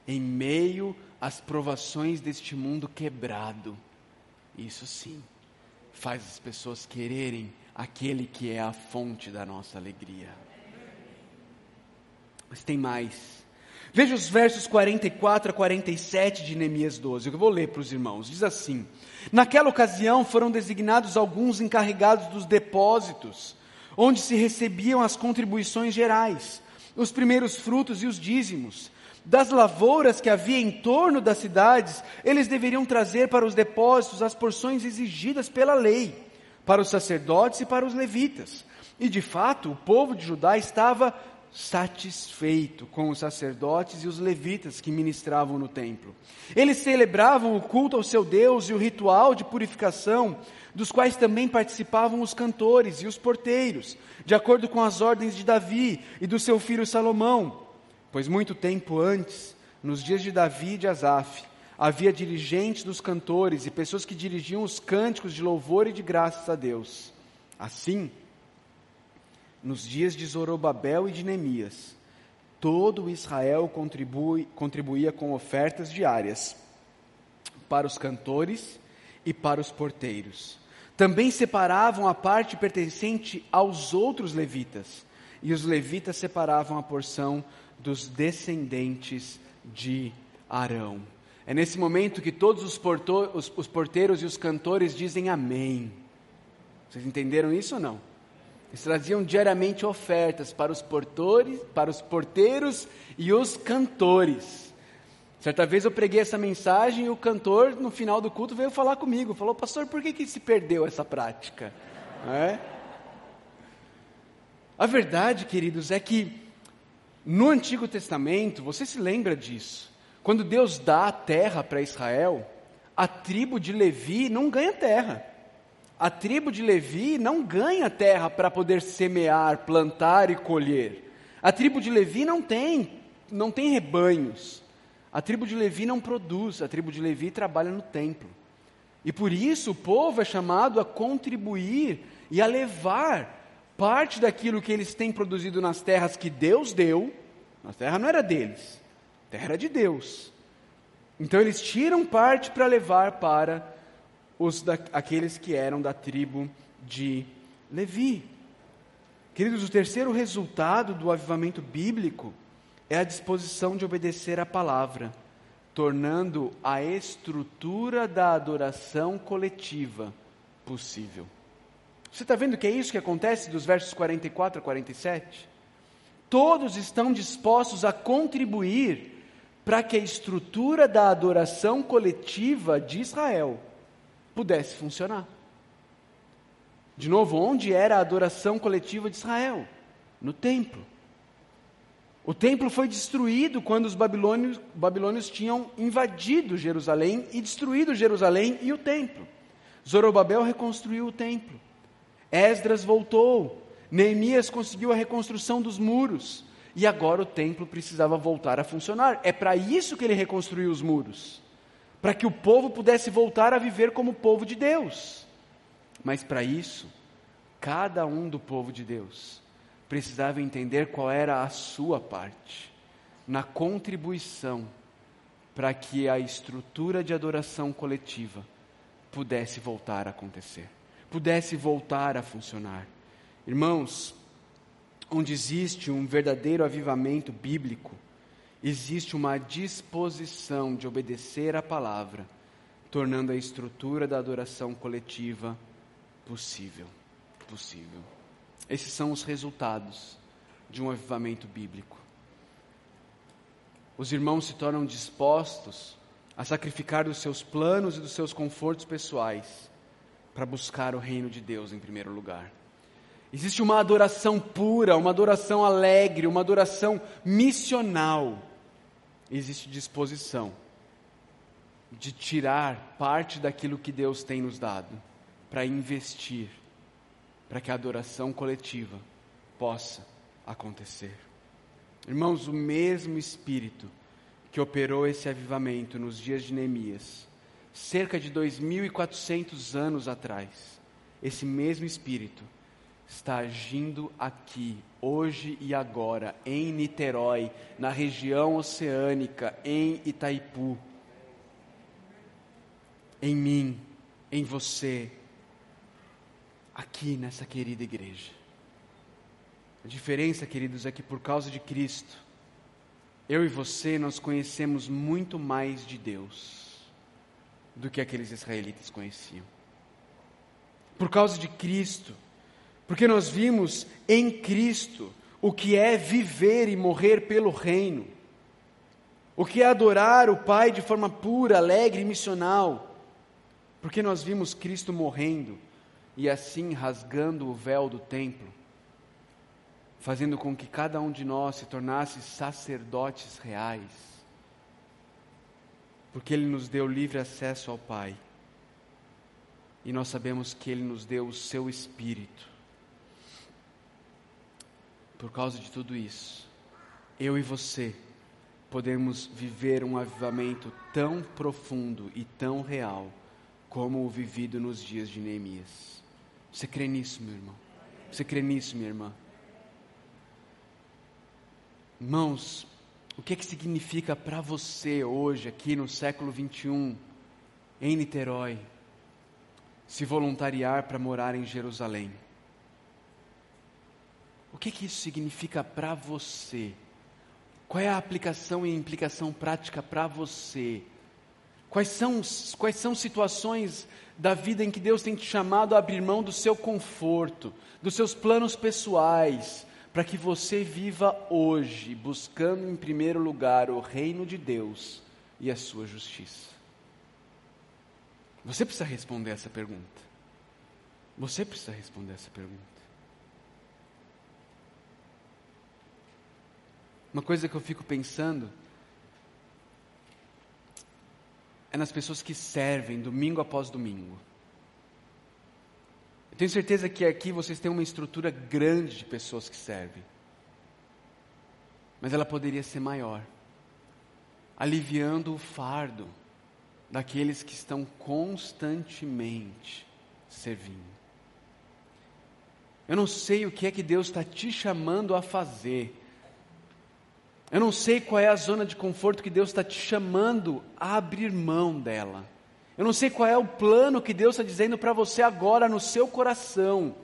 [0.08, 3.78] em meio às provações deste mundo quebrado,
[4.58, 5.22] isso sim,
[5.92, 10.30] faz as pessoas quererem aquele que é a fonte da nossa alegria.
[12.50, 13.44] Mas tem mais.
[13.94, 18.30] Veja os versos 44 a 47 de Neemias 12, eu vou ler para os irmãos.
[18.30, 18.88] Diz assim:
[19.32, 23.56] Naquela ocasião foram designados alguns encarregados dos depósitos,
[23.98, 26.62] onde se recebiam as contribuições gerais,
[26.96, 28.92] os primeiros frutos e os dízimos.
[29.28, 34.36] Das lavouras que havia em torno das cidades, eles deveriam trazer para os depósitos as
[34.36, 36.25] porções exigidas pela lei
[36.66, 38.66] para os sacerdotes e para os levitas.
[39.00, 41.14] E de fato, o povo de Judá estava
[41.56, 46.14] satisfeito com os sacerdotes e os levitas que ministravam no templo.
[46.54, 50.38] Eles celebravam o culto ao seu Deus e o ritual de purificação,
[50.74, 55.46] dos quais também participavam os cantores e os porteiros, de acordo com as ordens de
[55.46, 57.62] Davi e do seu filho Salomão.
[58.12, 61.44] Pois muito tempo antes, nos dias de Davi e de Asaf,
[61.78, 66.48] havia dirigentes dos cantores e pessoas que dirigiam os cânticos de louvor e de graças
[66.50, 67.12] a Deus.
[67.60, 68.10] Assim,
[69.64, 71.96] nos dias de Zorobabel e de Neemias,
[72.60, 76.56] todo Israel contribui, contribuía com ofertas diárias
[77.68, 78.80] para os cantores
[79.26, 80.58] e para os porteiros.
[80.96, 85.06] Também separavam a parte pertencente aos outros levitas,
[85.44, 87.44] e os levitas separavam a porção
[87.80, 89.40] dos descendentes
[89.74, 90.12] de
[90.50, 91.15] Arão.
[91.48, 95.92] É nesse momento que todos os, portor, os, os porteiros e os cantores dizem amém.
[96.90, 98.00] Vocês entenderam isso ou não?
[98.70, 102.88] Eles traziam diariamente ofertas para os portores, para os porteiros
[103.18, 104.74] e os cantores.
[105.40, 108.96] Certa vez eu preguei essa mensagem e o cantor, no final do culto, veio falar
[108.96, 109.36] comigo.
[109.36, 111.72] Falou, pastor, por que, que se perdeu essa prática?
[112.28, 112.58] É?
[114.78, 116.42] A verdade, queridos, é que
[117.26, 119.95] no Antigo Testamento, você se lembra disso.
[120.26, 122.50] Quando Deus dá a terra para Israel,
[122.98, 125.24] a tribo de Levi não ganha terra.
[126.00, 131.14] A tribo de Levi não ganha terra para poder semear, plantar e colher.
[131.44, 132.94] A tribo de Levi não tem,
[133.32, 134.64] não tem rebanhos.
[135.14, 138.28] A tribo de Levi não produz, a tribo de Levi trabalha no templo.
[139.06, 142.00] E por isso o povo é chamado a contribuir
[142.32, 143.46] e a levar
[143.78, 147.14] parte daquilo que eles têm produzido nas terras que Deus deu,
[147.64, 148.84] a terra não era deles,
[149.30, 150.32] terra de Deus.
[151.20, 153.76] Então eles tiram parte para levar para
[154.38, 156.50] os da, aqueles que eram da tribo
[156.86, 157.26] de
[157.72, 158.24] Levi.
[159.34, 162.34] Queridos, o terceiro resultado do avivamento bíblico
[162.90, 165.12] é a disposição de obedecer à palavra,
[165.74, 170.14] tornando a estrutura da adoração coletiva
[170.66, 171.26] possível.
[172.12, 175.50] Você está vendo que é isso que acontece dos versos 44 a 47?
[176.30, 179.15] Todos estão dispostos a contribuir
[179.66, 183.60] para que a estrutura da adoração coletiva de Israel
[184.36, 185.28] pudesse funcionar.
[186.96, 189.68] De novo, onde era a adoração coletiva de Israel?
[190.22, 190.86] No templo.
[192.24, 198.72] O templo foi destruído quando os babilônios, babilônios tinham invadido Jerusalém e destruído Jerusalém e
[198.72, 199.28] o templo.
[199.88, 201.60] Zorobabel reconstruiu o templo.
[202.32, 203.62] Esdras voltou.
[203.92, 206.44] Neemias conseguiu a reconstrução dos muros.
[206.76, 209.20] E agora o templo precisava voltar a funcionar.
[209.24, 211.42] É para isso que ele reconstruiu os muros
[212.06, 215.26] para que o povo pudesse voltar a viver como povo de Deus.
[216.04, 216.88] Mas para isso,
[217.60, 219.42] cada um do povo de Deus
[219.90, 222.72] precisava entender qual era a sua parte
[223.28, 224.68] na contribuição
[225.56, 228.46] para que a estrutura de adoração coletiva
[229.12, 230.70] pudesse voltar a acontecer,
[231.10, 232.86] pudesse voltar a funcionar.
[233.48, 234.14] Irmãos,
[235.10, 237.96] onde existe um verdadeiro avivamento bíblico,
[238.64, 242.26] existe uma disposição de obedecer à palavra,
[242.90, 245.58] tornando a estrutura da adoração coletiva
[246.26, 246.88] possível.
[247.48, 248.02] Possível.
[248.70, 250.18] Esses são os resultados
[250.70, 251.98] de um avivamento bíblico.
[253.98, 255.96] Os irmãos se tornam dispostos
[256.36, 259.70] a sacrificar dos seus planos e dos seus confortos pessoais
[260.34, 262.52] para buscar o reino de Deus em primeiro lugar.
[263.36, 268.42] Existe uma adoração pura, uma adoração alegre, uma adoração missional.
[269.30, 270.54] Existe disposição
[271.92, 274.88] de tirar parte daquilo que Deus tem nos dado
[275.50, 276.48] para investir,
[277.50, 278.98] para que a adoração coletiva
[279.60, 280.08] possa
[280.48, 281.20] acontecer.
[282.08, 283.92] Irmãos, o mesmo Espírito
[284.50, 287.28] que operou esse avivamento nos dias de Neemias,
[287.74, 290.80] cerca de 2.400 anos atrás,
[291.22, 292.55] esse mesmo Espírito
[293.16, 297.50] está agindo aqui, hoje e agora, em Niterói,
[297.80, 300.78] na região oceânica, em Itaipu,
[303.22, 303.80] em mim,
[304.30, 305.10] em você,
[306.74, 308.32] aqui nessa querida igreja.
[309.84, 312.18] A diferença, queridos, é que por causa de Cristo,
[313.30, 316.82] eu e você nós conhecemos muito mais de Deus
[317.76, 319.46] do que aqueles israelitas conheciam.
[320.98, 322.14] Por causa de Cristo,
[322.88, 325.12] porque nós vimos em Cristo
[325.42, 328.08] o que é viver e morrer pelo reino,
[329.36, 332.96] o que é adorar o Pai de forma pura, alegre e missional,
[333.82, 335.58] porque nós vimos Cristo morrendo
[336.18, 338.48] e assim rasgando o véu do templo,
[340.00, 343.92] fazendo com que cada um de nós se tornasse sacerdotes reais,
[346.14, 348.16] porque Ele nos deu livre acesso ao Pai,
[349.84, 352.55] e nós sabemos que Ele nos deu o Seu Espírito.
[355.26, 356.48] Por causa de tudo isso,
[357.20, 357.96] eu e você
[358.70, 363.12] podemos viver um avivamento tão profundo e tão real
[363.68, 366.00] como o vivido nos dias de Neemias.
[366.54, 367.56] Você crê nisso, meu irmão?
[368.12, 369.12] Você crê nisso, minha irmã?
[372.00, 372.68] Irmãos,
[373.18, 376.96] o que, é que significa para você hoje, aqui no século 21,
[377.82, 378.60] em Niterói,
[379.88, 382.12] se voluntariar para morar em Jerusalém?
[384.56, 386.72] O que, que isso significa para você?
[387.68, 390.82] Qual é a aplicação e implicação prática para você?
[391.70, 392.22] Quais são,
[392.58, 393.86] quais são situações
[394.18, 397.96] da vida em que Deus tem te chamado a abrir mão do seu conforto, dos
[397.96, 404.38] seus planos pessoais, para que você viva hoje, buscando em primeiro lugar o reino de
[404.38, 405.02] Deus
[405.38, 406.50] e a sua justiça?
[408.46, 409.84] Você precisa responder essa pergunta.
[411.18, 412.75] Você precisa responder essa pergunta.
[417.16, 418.52] Uma coisa que eu fico pensando
[421.72, 424.20] é nas pessoas que servem domingo após domingo.
[426.30, 430.04] Eu tenho certeza que aqui vocês têm uma estrutura grande de pessoas que servem.
[432.02, 433.24] Mas ela poderia ser maior,
[434.58, 436.10] aliviando o fardo
[436.92, 439.88] daqueles que estão constantemente
[440.28, 440.84] servindo.
[442.90, 446.02] Eu não sei o que é que Deus está te chamando a fazer
[447.52, 450.98] eu não sei qual é a zona de conforto que Deus está te chamando a
[450.98, 452.26] abrir mão dela.
[452.78, 455.80] Eu não sei qual é o plano que Deus está dizendo para você agora no
[455.80, 456.96] seu coração.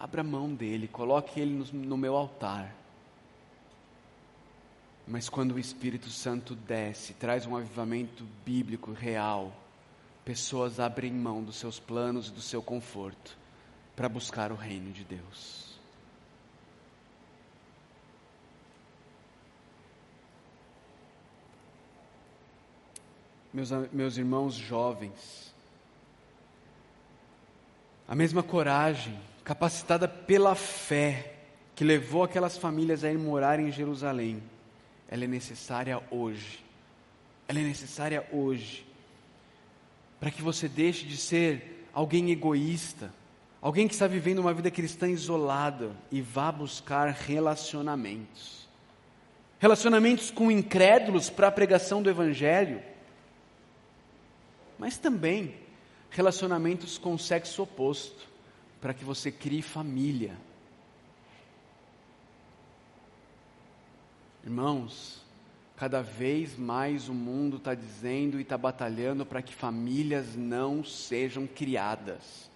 [0.00, 2.74] Abra mão dele, coloque ele no, no meu altar.
[5.06, 9.52] Mas quando o Espírito Santo desce, traz um avivamento bíblico real,
[10.24, 13.36] pessoas abrem mão dos seus planos e do seu conforto
[13.94, 15.71] para buscar o reino de Deus.
[23.52, 25.52] Meus, meus irmãos jovens,
[28.08, 31.34] a mesma coragem, capacitada pela fé,
[31.74, 34.42] que levou aquelas famílias a ir morar em Jerusalém,
[35.08, 36.64] ela é necessária hoje.
[37.48, 38.86] Ela é necessária hoje.
[40.18, 43.12] Para que você deixe de ser alguém egoísta,
[43.60, 48.68] alguém que está vivendo uma vida cristã isolada e vá buscar relacionamentos.
[49.58, 52.82] Relacionamentos com incrédulos para a pregação do Evangelho
[54.82, 55.54] mas também
[56.10, 58.28] relacionamentos com o sexo oposto,
[58.80, 60.36] para que você crie família.
[64.42, 65.22] Irmãos,
[65.76, 71.46] cada vez mais o mundo está dizendo e está batalhando para que famílias não sejam
[71.46, 72.50] criadas.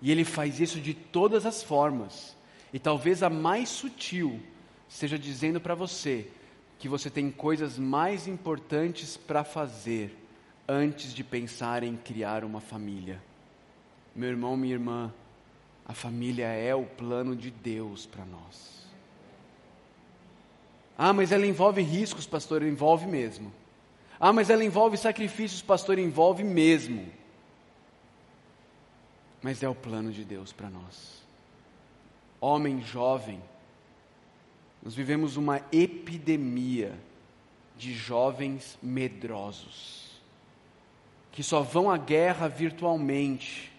[0.00, 2.36] E ele faz isso de todas as formas.
[2.72, 4.40] E talvez a mais sutil
[4.88, 6.30] seja dizendo para você
[6.78, 10.23] que você tem coisas mais importantes para fazer
[10.68, 13.22] antes de pensar em criar uma família.
[14.14, 15.12] Meu irmão, minha irmã,
[15.84, 18.84] a família é o plano de Deus para nós.
[20.96, 23.52] Ah, mas ela envolve riscos, pastor, envolve mesmo.
[24.18, 27.06] Ah, mas ela envolve sacrifícios, pastor, envolve mesmo.
[29.42, 31.22] Mas é o plano de Deus para nós.
[32.40, 33.42] homem jovem,
[34.82, 36.98] nós vivemos uma epidemia
[37.76, 40.03] de jovens medrosos,
[41.34, 43.72] que só vão à guerra virtualmente,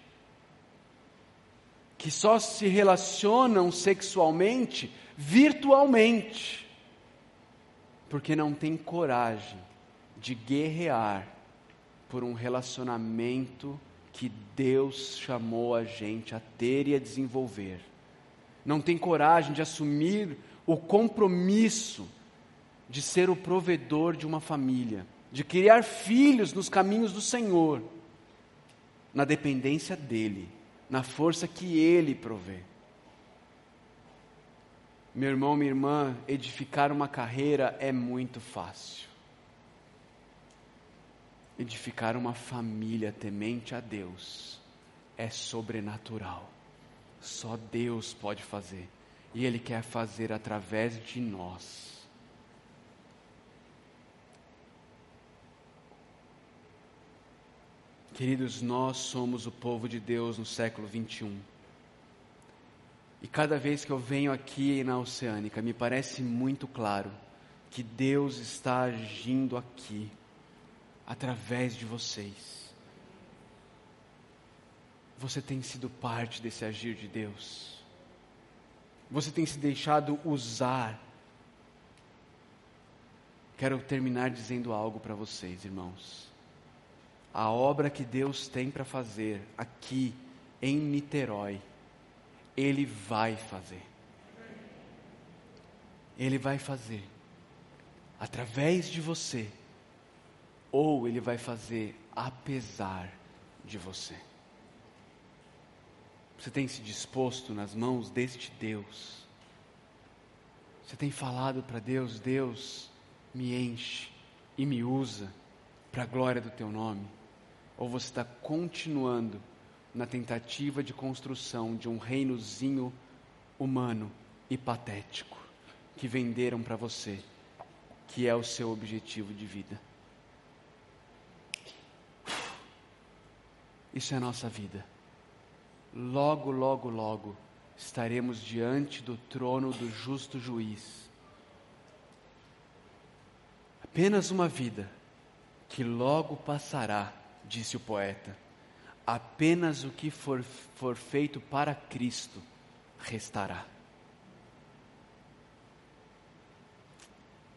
[1.97, 6.67] que só se relacionam sexualmente virtualmente,
[8.09, 9.57] porque não tem coragem
[10.17, 11.25] de guerrear
[12.09, 13.79] por um relacionamento
[14.11, 17.79] que Deus chamou a gente a ter e a desenvolver.
[18.65, 22.05] Não tem coragem de assumir o compromisso
[22.89, 27.83] de ser o provedor de uma família, de criar filhos nos caminhos do Senhor,
[29.13, 30.47] na dependência dEle,
[30.89, 32.59] na força que Ele provê.
[35.13, 39.09] Meu irmão, minha irmã, edificar uma carreira é muito fácil.
[41.59, 44.57] Edificar uma família temente a Deus
[45.17, 46.49] é sobrenatural.
[47.19, 48.87] Só Deus pode fazer.
[49.33, 51.94] E Ele quer fazer através de nós.
[58.15, 61.37] Queridos, nós somos o povo de Deus no século 21.
[63.21, 67.11] E cada vez que eu venho aqui na Oceânica, me parece muito claro
[67.69, 70.09] que Deus está agindo aqui
[71.05, 72.73] através de vocês.
[75.17, 77.83] Você tem sido parte desse agir de Deus.
[79.11, 80.97] Você tem se deixado usar.
[83.57, 86.24] Quero terminar dizendo algo para vocês, irmãos.
[87.37, 90.15] A obra que Deus tem para fazer aqui
[90.61, 91.61] em Niterói,
[92.55, 93.81] Ele vai fazer.
[96.17, 97.03] Ele vai fazer.
[98.17, 99.49] Através de você
[100.71, 103.11] ou Ele vai fazer apesar
[103.65, 104.15] de você.
[106.39, 109.25] Você tem se disposto nas mãos deste Deus.
[110.87, 112.89] Você tem falado para Deus: Deus,
[113.33, 114.09] me enche
[114.57, 115.29] e me usa
[115.91, 117.05] para a glória do teu nome.
[117.77, 119.41] Ou você está continuando
[119.93, 122.91] na tentativa de construção de um reinozinho
[123.59, 124.11] humano
[124.49, 125.37] e patético
[125.95, 127.19] que venderam para você,
[128.09, 129.79] que é o seu objetivo de vida.
[133.93, 134.85] Isso é a nossa vida.
[135.93, 137.35] Logo, logo, logo
[137.77, 141.09] estaremos diante do trono do justo juiz.
[143.81, 144.91] Apenas uma vida
[145.69, 147.13] que logo passará,
[147.47, 148.35] disse o poeta.
[149.05, 150.43] Apenas o que for,
[150.75, 152.41] for feito para Cristo
[152.99, 153.65] restará.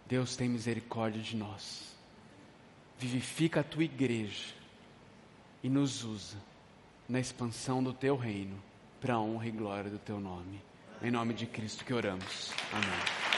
[0.06, 1.94] Deus tem misericórdia de nós.
[2.98, 4.54] Vivifica a tua igreja
[5.62, 6.36] e nos usa
[7.08, 8.60] na expansão do teu reino,
[9.00, 10.60] para a honra e glória do teu nome.
[11.00, 12.52] Em nome de Cristo que oramos.
[12.72, 13.37] Amém.